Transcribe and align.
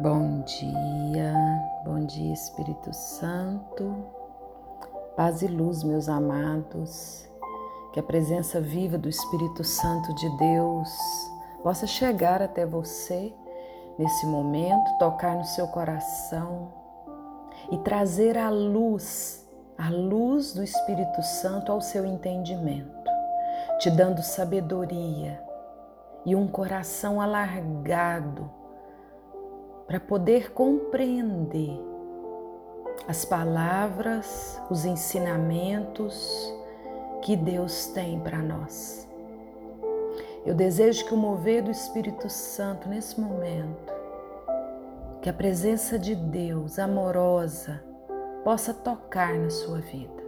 Bom 0.00 0.42
dia, 0.42 1.34
bom 1.84 2.06
dia 2.06 2.32
Espírito 2.32 2.94
Santo, 2.94 4.06
paz 5.16 5.42
e 5.42 5.48
luz, 5.48 5.82
meus 5.82 6.08
amados, 6.08 7.28
que 7.92 7.98
a 7.98 8.02
presença 8.04 8.60
viva 8.60 8.96
do 8.96 9.08
Espírito 9.08 9.64
Santo 9.64 10.14
de 10.14 10.36
Deus 10.36 10.88
possa 11.64 11.84
chegar 11.84 12.40
até 12.40 12.64
você 12.64 13.34
nesse 13.98 14.24
momento, 14.26 14.88
tocar 15.00 15.34
no 15.34 15.44
seu 15.44 15.66
coração 15.66 16.72
e 17.72 17.78
trazer 17.78 18.38
a 18.38 18.50
luz, 18.50 19.44
a 19.76 19.90
luz 19.90 20.54
do 20.54 20.62
Espírito 20.62 21.20
Santo 21.24 21.72
ao 21.72 21.80
seu 21.80 22.06
entendimento, 22.06 23.10
te 23.80 23.90
dando 23.90 24.22
sabedoria 24.22 25.42
e 26.24 26.36
um 26.36 26.46
coração 26.46 27.20
alargado 27.20 28.57
para 29.88 29.98
poder 29.98 30.52
compreender 30.52 31.80
as 33.08 33.24
palavras, 33.24 34.60
os 34.70 34.84
ensinamentos 34.84 36.54
que 37.22 37.34
Deus 37.34 37.86
tem 37.86 38.20
para 38.20 38.36
nós. 38.36 39.08
Eu 40.44 40.54
desejo 40.54 41.06
que 41.06 41.14
o 41.14 41.16
mover 41.16 41.62
do 41.62 41.70
Espírito 41.70 42.28
Santo 42.28 42.86
nesse 42.86 43.18
momento, 43.18 43.94
que 45.22 45.30
a 45.30 45.32
presença 45.32 45.98
de 45.98 46.14
Deus 46.14 46.78
amorosa 46.78 47.82
possa 48.44 48.74
tocar 48.74 49.38
na 49.38 49.48
sua 49.48 49.80
vida. 49.80 50.22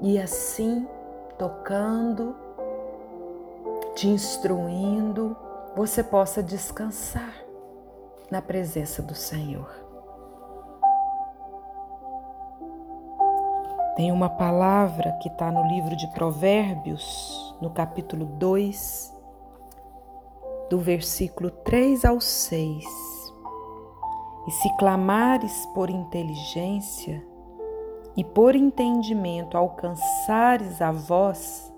E 0.00 0.20
assim, 0.20 0.86
tocando, 1.36 2.34
te 3.96 4.06
instruindo, 4.06 5.36
você 5.74 6.02
possa 6.02 6.40
descansar 6.40 7.41
na 8.32 8.40
presença 8.40 9.02
do 9.02 9.14
Senhor. 9.14 9.68
Tem 13.94 14.10
uma 14.10 14.30
palavra 14.30 15.12
que 15.20 15.28
está 15.28 15.52
no 15.52 15.68
livro 15.68 15.94
de 15.94 16.06
Provérbios, 16.14 17.54
no 17.60 17.68
capítulo 17.68 18.24
2, 18.24 19.14
do 20.70 20.78
versículo 20.80 21.50
3 21.50 22.06
ao 22.06 22.22
6. 22.22 22.86
E 24.46 24.50
se 24.50 24.76
clamares 24.78 25.66
por 25.74 25.90
inteligência 25.90 27.22
e 28.16 28.24
por 28.24 28.56
entendimento 28.56 29.58
alcançares 29.58 30.80
a 30.80 30.90
voz, 30.90 31.70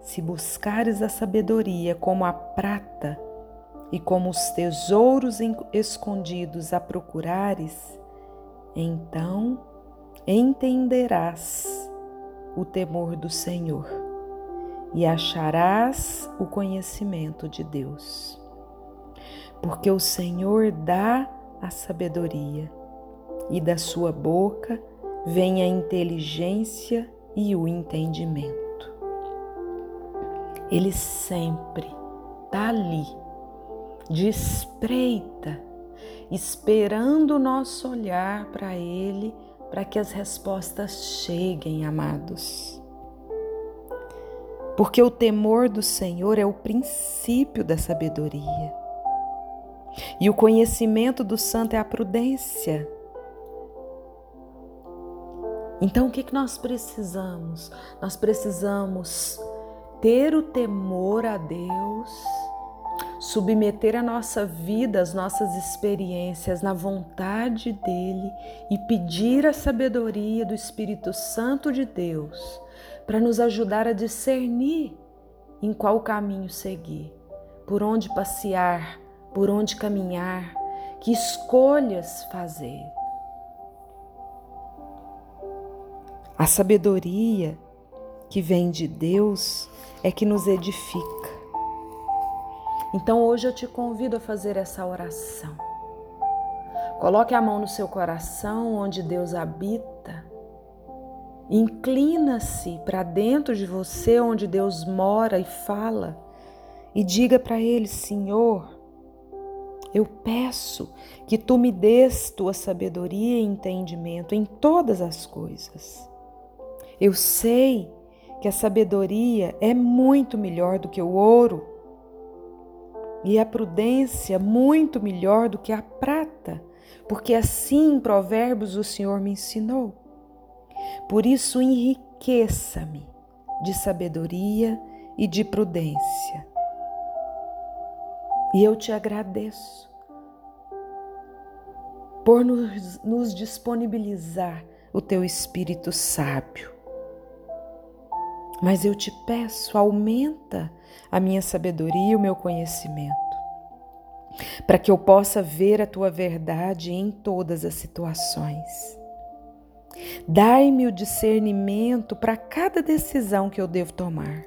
se 0.00 0.22
buscares 0.22 1.02
a 1.02 1.10
sabedoria 1.10 1.94
como 1.94 2.24
a 2.24 2.32
prata, 2.32 3.20
e 3.92 4.00
como 4.00 4.30
os 4.30 4.50
tesouros 4.52 5.38
escondidos 5.70 6.72
a 6.72 6.80
procurares, 6.80 8.00
então 8.74 9.60
entenderás 10.26 11.90
o 12.56 12.64
temor 12.64 13.14
do 13.16 13.28
Senhor 13.28 13.86
e 14.94 15.04
acharás 15.04 16.28
o 16.40 16.46
conhecimento 16.46 17.46
de 17.46 17.62
Deus. 17.62 18.40
Porque 19.60 19.90
o 19.90 20.00
Senhor 20.00 20.72
dá 20.72 21.30
a 21.60 21.70
sabedoria 21.70 22.72
e 23.50 23.60
da 23.60 23.76
sua 23.76 24.10
boca 24.10 24.82
vem 25.26 25.62
a 25.62 25.66
inteligência 25.66 27.08
e 27.36 27.54
o 27.54 27.68
entendimento. 27.68 28.92
Ele 30.70 30.92
sempre 30.92 31.86
está 32.46 32.68
ali 32.68 33.21
de 34.08 34.28
espreita, 34.28 35.60
esperando 36.30 37.36
o 37.36 37.38
nosso 37.38 37.90
olhar 37.90 38.46
para 38.46 38.74
Ele, 38.74 39.34
para 39.70 39.84
que 39.84 39.98
as 39.98 40.12
respostas 40.12 41.24
cheguem, 41.24 41.86
amados. 41.86 42.80
Porque 44.76 45.02
o 45.02 45.10
temor 45.10 45.68
do 45.68 45.82
Senhor 45.82 46.38
é 46.38 46.46
o 46.46 46.52
princípio 46.52 47.62
da 47.62 47.76
sabedoria. 47.76 48.74
E 50.20 50.30
o 50.30 50.34
conhecimento 50.34 51.22
do 51.22 51.36
santo 51.36 51.74
é 51.74 51.78
a 51.78 51.84
prudência. 51.84 52.88
Então, 55.80 56.06
o 56.06 56.10
que, 56.10 56.22
que 56.22 56.32
nós 56.32 56.56
precisamos? 56.56 57.70
Nós 58.00 58.16
precisamos 58.16 59.38
ter 60.00 60.34
o 60.34 60.42
temor 60.42 61.26
a 61.26 61.36
Deus 61.36 62.10
submeter 63.22 63.94
a 63.94 64.02
nossa 64.02 64.44
vida, 64.44 65.00
as 65.00 65.14
nossas 65.14 65.54
experiências 65.54 66.60
na 66.60 66.74
vontade 66.74 67.72
dele 67.72 68.32
e 68.68 68.76
pedir 68.76 69.46
a 69.46 69.52
sabedoria 69.52 70.44
do 70.44 70.52
Espírito 70.52 71.12
Santo 71.12 71.70
de 71.70 71.84
Deus 71.84 72.60
para 73.06 73.20
nos 73.20 73.38
ajudar 73.38 73.86
a 73.86 73.92
discernir 73.92 74.98
em 75.62 75.72
qual 75.72 76.00
caminho 76.00 76.50
seguir, 76.50 77.14
por 77.64 77.80
onde 77.80 78.12
passear, 78.12 78.98
por 79.32 79.48
onde 79.48 79.76
caminhar, 79.76 80.52
que 81.00 81.12
escolhas 81.12 82.24
fazer. 82.24 82.82
A 86.36 86.46
sabedoria 86.48 87.56
que 88.28 88.42
vem 88.42 88.68
de 88.68 88.88
Deus 88.88 89.68
é 90.02 90.10
que 90.10 90.26
nos 90.26 90.48
edifica 90.48 91.41
então 92.94 93.22
hoje 93.22 93.46
eu 93.46 93.54
te 93.54 93.66
convido 93.66 94.16
a 94.16 94.20
fazer 94.20 94.56
essa 94.56 94.84
oração. 94.84 95.56
Coloque 97.00 97.34
a 97.34 97.42
mão 97.42 97.58
no 97.58 97.66
seu 97.66 97.88
coração, 97.88 98.74
onde 98.74 99.02
Deus 99.02 99.34
habita. 99.34 100.24
Inclina-se 101.50 102.80
para 102.84 103.02
dentro 103.02 103.56
de 103.56 103.66
você, 103.66 104.20
onde 104.20 104.46
Deus 104.46 104.84
mora 104.84 105.38
e 105.38 105.44
fala, 105.44 106.16
e 106.94 107.02
diga 107.02 107.38
para 107.38 107.60
Ele: 107.60 107.88
Senhor, 107.88 108.78
eu 109.92 110.06
peço 110.06 110.94
que 111.26 111.36
tu 111.36 111.58
me 111.58 111.72
des 111.72 112.30
tua 112.30 112.52
sabedoria 112.52 113.40
e 113.40 113.44
entendimento 113.44 114.34
em 114.34 114.44
todas 114.44 115.00
as 115.02 115.26
coisas. 115.26 116.08
Eu 117.00 117.12
sei 117.12 117.90
que 118.40 118.48
a 118.48 118.52
sabedoria 118.52 119.56
é 119.60 119.74
muito 119.74 120.38
melhor 120.38 120.78
do 120.78 120.88
que 120.88 121.02
o 121.02 121.10
ouro 121.10 121.71
e 123.24 123.38
a 123.38 123.46
prudência 123.46 124.38
muito 124.38 125.00
melhor 125.00 125.48
do 125.48 125.58
que 125.58 125.72
a 125.72 125.82
prata, 125.82 126.62
porque 127.08 127.34
assim 127.34 127.94
em 127.94 128.00
Provérbios 128.00 128.76
o 128.76 128.84
Senhor 128.84 129.20
me 129.20 129.32
ensinou. 129.32 129.94
Por 131.08 131.26
isso 131.26 131.60
enriqueça-me 131.62 133.06
de 133.62 133.74
sabedoria 133.74 134.80
e 135.16 135.26
de 135.26 135.44
prudência. 135.44 136.46
E 138.54 138.62
eu 138.62 138.76
te 138.76 138.92
agradeço 138.92 139.90
por 142.24 142.44
nos, 142.44 143.00
nos 143.02 143.34
disponibilizar 143.34 144.64
o 144.92 145.00
teu 145.00 145.24
espírito 145.24 145.90
sábio. 145.90 146.71
Mas 148.62 148.84
eu 148.84 148.94
te 148.94 149.10
peço, 149.26 149.76
aumenta 149.76 150.72
a 151.10 151.18
minha 151.18 151.42
sabedoria 151.42 152.12
e 152.12 152.16
o 152.16 152.20
meu 152.20 152.36
conhecimento, 152.36 153.12
para 154.68 154.78
que 154.78 154.88
eu 154.88 154.96
possa 154.96 155.42
ver 155.42 155.82
a 155.82 155.86
tua 155.86 156.08
verdade 156.08 156.92
em 156.92 157.10
todas 157.10 157.64
as 157.64 157.74
situações. 157.74 158.96
Dai-me 160.28 160.86
o 160.86 160.92
discernimento 160.92 162.14
para 162.14 162.36
cada 162.36 162.80
decisão 162.80 163.50
que 163.50 163.60
eu 163.60 163.66
devo 163.66 163.92
tomar. 163.92 164.44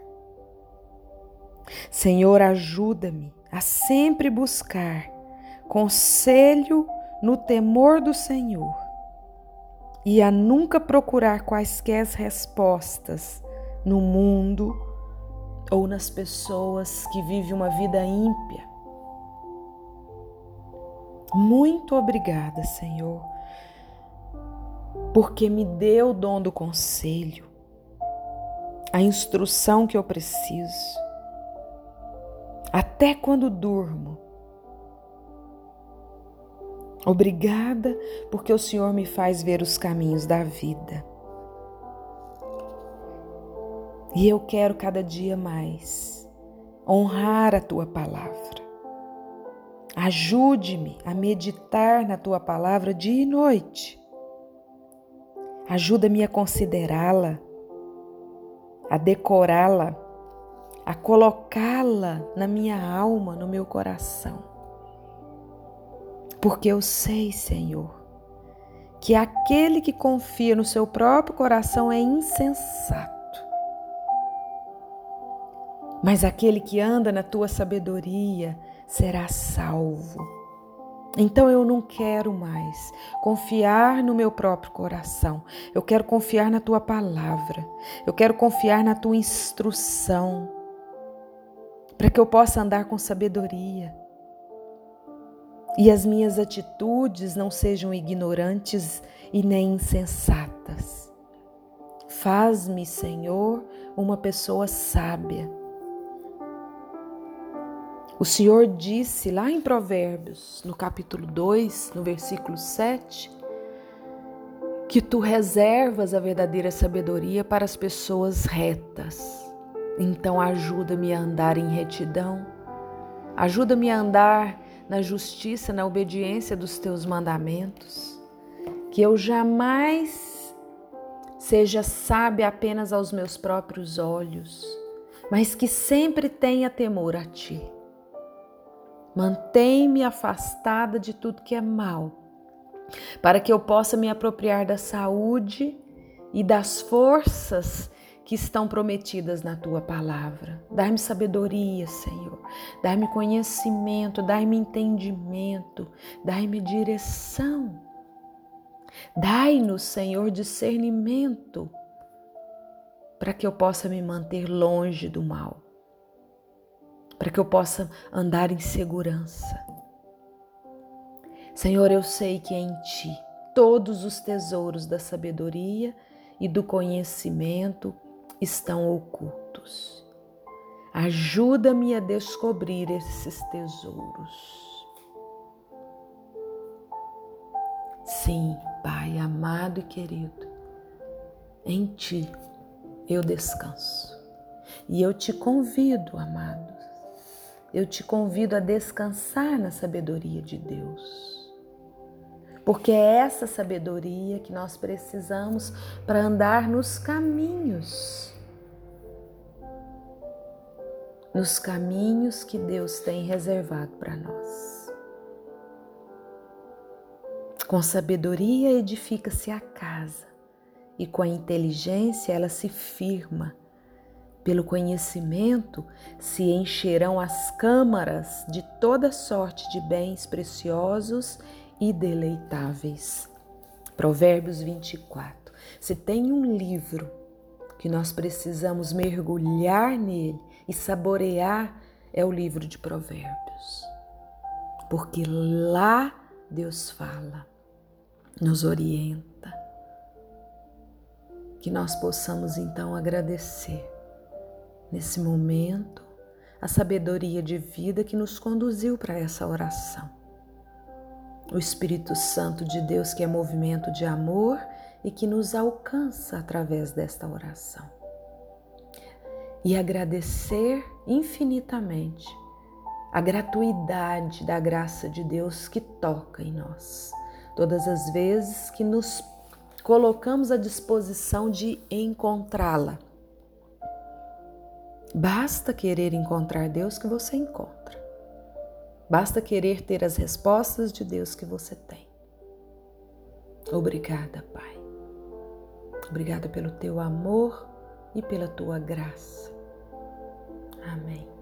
Senhor, 1.91 2.41
ajuda-me 2.41 3.33
a 3.51 3.59
sempre 3.59 4.29
buscar 4.29 5.09
conselho 5.67 6.87
no 7.21 7.35
temor 7.35 7.99
do 7.99 8.13
Senhor 8.13 8.75
e 10.05 10.21
a 10.21 10.31
nunca 10.31 10.79
procurar 10.79 11.41
quaisquer 11.41 12.05
respostas 12.05 13.43
no 13.85 14.01
mundo 14.01 14.75
ou 15.71 15.87
nas 15.87 16.09
pessoas 16.09 17.05
que 17.07 17.21
vivem 17.21 17.53
uma 17.53 17.69
vida 17.69 18.03
ímpia. 18.03 18.63
Muito 21.33 21.95
obrigada, 21.95 22.63
Senhor, 22.63 23.21
porque 25.13 25.49
me 25.49 25.65
deu 25.65 26.09
o 26.09 26.13
dom 26.13 26.41
do 26.41 26.51
conselho, 26.51 27.45
a 28.91 29.01
instrução 29.01 29.85
que 29.85 29.97
eu 29.97 30.03
preciso, 30.03 30.97
até 32.71 33.13
quando 33.13 33.49
durmo. 33.49 34.17
Obrigada 37.05 37.95
porque 38.31 38.51
o 38.51 38.57
Senhor 38.57 38.91
me 38.91 39.05
faz 39.05 39.43
ver 39.43 39.61
os 39.61 39.77
caminhos 39.77 40.25
da 40.25 40.43
vida. 40.43 41.05
E 44.15 44.27
eu 44.27 44.39
quero 44.39 44.75
cada 44.75 45.03
dia 45.03 45.35
mais 45.35 46.27
honrar 46.87 47.53
a 47.53 47.61
tua 47.61 47.85
palavra, 47.85 48.65
Ajude-me 49.95 50.97
a 51.05 51.13
meditar 51.13 52.05
na 52.05 52.17
tua 52.17 52.37
palavra 52.37 52.93
dia 52.93 53.23
e 53.23 53.25
noite. 53.25 53.97
Ajuda-me 55.69 56.21
a 56.21 56.27
considerá-la, 56.27 57.39
a 58.89 58.97
decorá-la, 58.97 59.95
a 60.85 60.93
colocá-la 60.93 62.21
na 62.35 62.45
minha 62.45 62.77
alma, 62.77 63.37
no 63.37 63.47
meu 63.47 63.65
coração. 63.65 64.43
Porque 66.41 66.67
eu 66.67 66.81
sei, 66.81 67.31
Senhor, 67.31 67.95
que 68.99 69.15
aquele 69.15 69.79
que 69.79 69.93
confia 69.93 70.57
no 70.57 70.65
seu 70.65 70.85
próprio 70.85 71.33
coração 71.33 71.89
é 71.89 71.99
insensato. 71.99 73.14
Mas 76.05 76.23
aquele 76.23 76.59
que 76.59 76.79
anda 76.79 77.11
na 77.11 77.23
tua 77.23 77.47
sabedoria 77.47 78.55
será 78.85 79.27
salvo. 79.27 80.23
Então 81.17 81.49
eu 81.49 81.65
não 81.65 81.81
quero 81.81 82.31
mais 82.31 82.93
confiar 83.23 84.03
no 84.03 84.13
meu 84.13 84.29
próprio 84.29 84.71
coração. 84.71 85.43
Eu 85.73 85.81
quero 85.81 86.03
confiar 86.03 86.51
na 86.51 86.59
tua 86.59 86.79
palavra. 86.79 87.67
Eu 88.05 88.13
quero 88.13 88.35
confiar 88.35 88.83
na 88.83 88.93
tua 88.93 89.15
instrução. 89.15 90.47
Para 91.97 92.11
que 92.11 92.19
eu 92.19 92.25
possa 92.27 92.61
andar 92.61 92.85
com 92.85 92.99
sabedoria. 92.99 93.91
E 95.75 95.89
as 95.89 96.05
minhas 96.05 96.37
atitudes 96.37 97.35
não 97.35 97.49
sejam 97.49 97.91
ignorantes 97.91 99.01
e 99.33 99.41
nem 99.41 99.73
insensatas. 99.73 101.11
Faz-me, 102.07 102.85
Senhor, 102.85 103.65
uma 103.97 104.15
pessoa 104.17 104.67
sábia 104.67 105.49
o 108.17 108.23
Senhor 108.23 108.65
disse 108.65 109.29
lá 109.29 109.51
em 109.51 109.59
Provérbios, 109.59 110.63
no 110.63 110.73
capítulo 110.73 111.27
2, 111.27 111.91
no 111.93 112.01
versículo 112.01 112.57
7, 112.57 113.29
que 114.87 115.01
tu 115.01 115.19
reservas 115.19 116.13
a 116.13 116.19
verdadeira 116.21 116.71
sabedoria 116.71 117.43
para 117.43 117.65
as 117.65 117.75
pessoas 117.75 118.45
retas. 118.45 119.45
Então 119.99 120.39
ajuda-me 120.39 121.13
a 121.13 121.19
andar 121.19 121.57
em 121.57 121.67
retidão, 121.67 122.45
ajuda-me 123.35 123.89
a 123.91 123.99
andar 123.99 124.61
na 124.87 125.01
justiça, 125.01 125.73
na 125.73 125.85
obediência 125.85 126.55
dos 126.55 126.79
teus 126.79 127.05
mandamentos, 127.05 128.17
que 128.91 129.01
eu 129.01 129.17
jamais 129.17 130.55
seja 131.37 131.83
sábia 131.83 132.47
apenas 132.47 132.93
aos 132.93 133.11
meus 133.11 133.35
próprios 133.35 133.99
olhos, 133.99 134.65
mas 135.29 135.53
que 135.53 135.67
sempre 135.67 136.29
tenha 136.29 136.69
temor 136.69 137.17
a 137.17 137.25
ti 137.25 137.74
Mantém-me 139.15 140.03
afastada 140.03 140.99
de 140.99 141.13
tudo 141.13 141.41
que 141.41 141.55
é 141.55 141.61
mal, 141.61 142.11
para 143.21 143.39
que 143.39 143.51
eu 143.51 143.59
possa 143.59 143.95
me 143.95 144.09
apropriar 144.09 144.65
da 144.65 144.77
saúde 144.77 145.77
e 146.33 146.43
das 146.43 146.81
forças 146.81 147.89
que 148.25 148.35
estão 148.35 148.67
prometidas 148.67 149.41
na 149.41 149.55
tua 149.55 149.79
palavra. 149.79 150.61
Dai-me 150.69 150.97
sabedoria, 150.97 151.87
Senhor. 151.87 152.41
Dai-me 152.83 153.07
conhecimento, 153.07 154.21
dai-me 154.21 154.57
entendimento, 154.57 155.87
dai-me 156.23 156.59
direção. 156.59 157.81
Dai-nos, 159.15 159.83
Senhor, 159.83 160.29
discernimento, 160.29 161.69
para 163.17 163.33
que 163.33 163.47
eu 163.47 163.51
possa 163.51 163.87
me 163.87 164.01
manter 164.01 164.49
longe 164.49 165.07
do 165.07 165.23
mal 165.23 165.64
para 167.17 167.29
que 167.29 167.39
eu 167.39 167.45
possa 167.45 167.89
andar 168.11 168.51
em 168.51 168.59
segurança. 168.59 169.59
Senhor, 171.53 171.91
eu 171.91 172.03
sei 172.03 172.39
que 172.39 172.53
em 172.53 172.67
Ti 172.81 173.17
todos 173.53 174.03
os 174.03 174.19
tesouros 174.19 174.85
da 174.85 174.99
sabedoria 174.99 175.95
e 176.39 176.47
do 176.47 176.61
conhecimento 176.61 177.95
estão 178.41 178.93
ocultos. 178.93 180.05
Ajuda-me 180.93 181.95
a 181.95 181.99
descobrir 181.99 182.89
esses 182.91 183.41
tesouros. 183.49 184.65
Sim, 188.03 188.57
Pai 188.83 189.17
amado 189.17 189.79
e 189.79 189.83
querido, 189.83 190.47
em 191.65 191.87
Ti 191.87 192.29
eu 193.07 193.21
descanso. 193.21 194.13
E 194.87 195.01
eu 195.01 195.13
te 195.13 195.33
convido, 195.33 196.17
amado, 196.17 196.74
eu 197.75 197.85
te 197.85 198.05
convido 198.05 198.55
a 198.55 198.61
descansar 198.61 199.59
na 199.59 199.69
sabedoria 199.69 200.41
de 200.41 200.57
Deus. 200.57 201.53
Porque 202.63 202.89
é 202.89 203.17
essa 203.17 203.45
sabedoria 203.45 204.39
que 204.39 204.53
nós 204.53 204.77
precisamos 204.77 205.73
para 206.05 206.21
andar 206.21 206.69
nos 206.69 206.97
caminhos. 206.97 208.33
Nos 211.33 211.59
caminhos 211.59 212.45
que 212.45 212.57
Deus 212.57 213.01
tem 213.01 213.25
reservado 213.25 213.91
para 213.97 214.15
nós. 214.15 214.89
Com 217.67 217.81
sabedoria 217.81 218.71
edifica-se 218.71 219.51
a 219.51 219.59
casa, 219.59 220.27
e 220.97 221.05
com 221.05 221.21
a 221.21 221.27
inteligência 221.27 222.31
ela 222.31 222.47
se 222.47 222.69
firma 222.69 223.53
pelo 224.45 224.63
conhecimento 224.63 225.83
se 226.19 226.43
encherão 226.43 227.19
as 227.19 227.49
câmaras 227.57 228.45
de 228.47 228.61
toda 228.79 229.11
sorte 229.11 229.67
de 229.71 229.81
bens 229.81 230.27
preciosos 230.27 231.39
e 231.81 231.91
deleitáveis. 231.91 233.27
Provérbios 233.97 234.61
24. 234.61 235.51
Se 235.79 235.95
tem 235.95 236.31
um 236.31 236.55
livro 236.55 237.09
que 237.79 237.89
nós 237.89 238.13
precisamos 238.13 238.93
mergulhar 238.93 239.97
nele 239.97 240.39
e 240.67 240.73
saborear, 240.73 241.81
é 242.13 242.23
o 242.23 242.31
livro 242.31 242.67
de 242.67 242.77
Provérbios. 242.77 243.83
Porque 244.91 245.23
lá 245.25 246.13
Deus 246.51 246.91
fala, 246.91 247.47
nos 248.39 248.63
orienta. 248.63 249.51
Que 251.59 251.71
nós 251.71 251.95
possamos 251.95 252.57
então 252.57 252.95
agradecer 252.95 253.94
nesse 254.95 255.19
momento, 255.19 256.01
a 256.61 256.69
sabedoria 256.69 257.43
de 257.43 257.57
vida 257.57 258.01
que 258.01 258.15
nos 258.15 258.39
conduziu 258.39 258.97
para 258.97 259.19
essa 259.19 259.45
oração. 259.45 260.09
O 261.51 261.57
Espírito 261.57 262.15
Santo 262.15 262.63
de 262.63 262.79
Deus, 262.79 263.13
que 263.13 263.21
é 263.21 263.27
movimento 263.27 263.91
de 263.91 264.05
amor 264.05 264.57
e 265.03 265.11
que 265.11 265.27
nos 265.27 265.53
alcança 265.53 266.39
através 266.39 266.93
desta 266.93 267.27
oração. 267.27 267.85
E 269.65 269.75
agradecer 269.75 270.81
infinitamente 271.05 272.25
a 273.11 273.19
gratuidade 273.19 274.45
da 274.45 274.61
graça 274.61 275.09
de 275.09 275.25
Deus 275.25 275.67
que 275.67 275.81
toca 275.81 276.41
em 276.41 276.53
nós, 276.53 277.11
todas 277.53 277.85
as 277.85 278.13
vezes 278.13 278.69
que 278.69 278.83
nos 278.83 279.21
colocamos 279.83 280.51
à 280.51 280.57
disposição 280.57 281.49
de 281.49 281.81
encontrá-la 281.91 282.97
Basta 285.17 285.73
querer 285.73 286.13
encontrar 286.13 286.67
Deus 286.67 286.97
que 286.97 287.07
você 287.07 287.37
encontra. 287.37 287.97
Basta 289.09 289.41
querer 289.41 289.81
ter 289.81 290.03
as 290.03 290.17
respostas 290.17 290.91
de 290.91 291.05
Deus 291.05 291.33
que 291.33 291.45
você 291.45 291.73
tem. 291.73 292.05
Obrigada, 293.71 294.43
Pai. 294.53 294.77
Obrigada 296.09 296.49
pelo 296.49 296.69
teu 296.69 296.99
amor 296.99 297.65
e 298.13 298.21
pela 298.21 298.49
tua 298.49 298.77
graça. 298.77 299.53
Amém. 300.85 301.34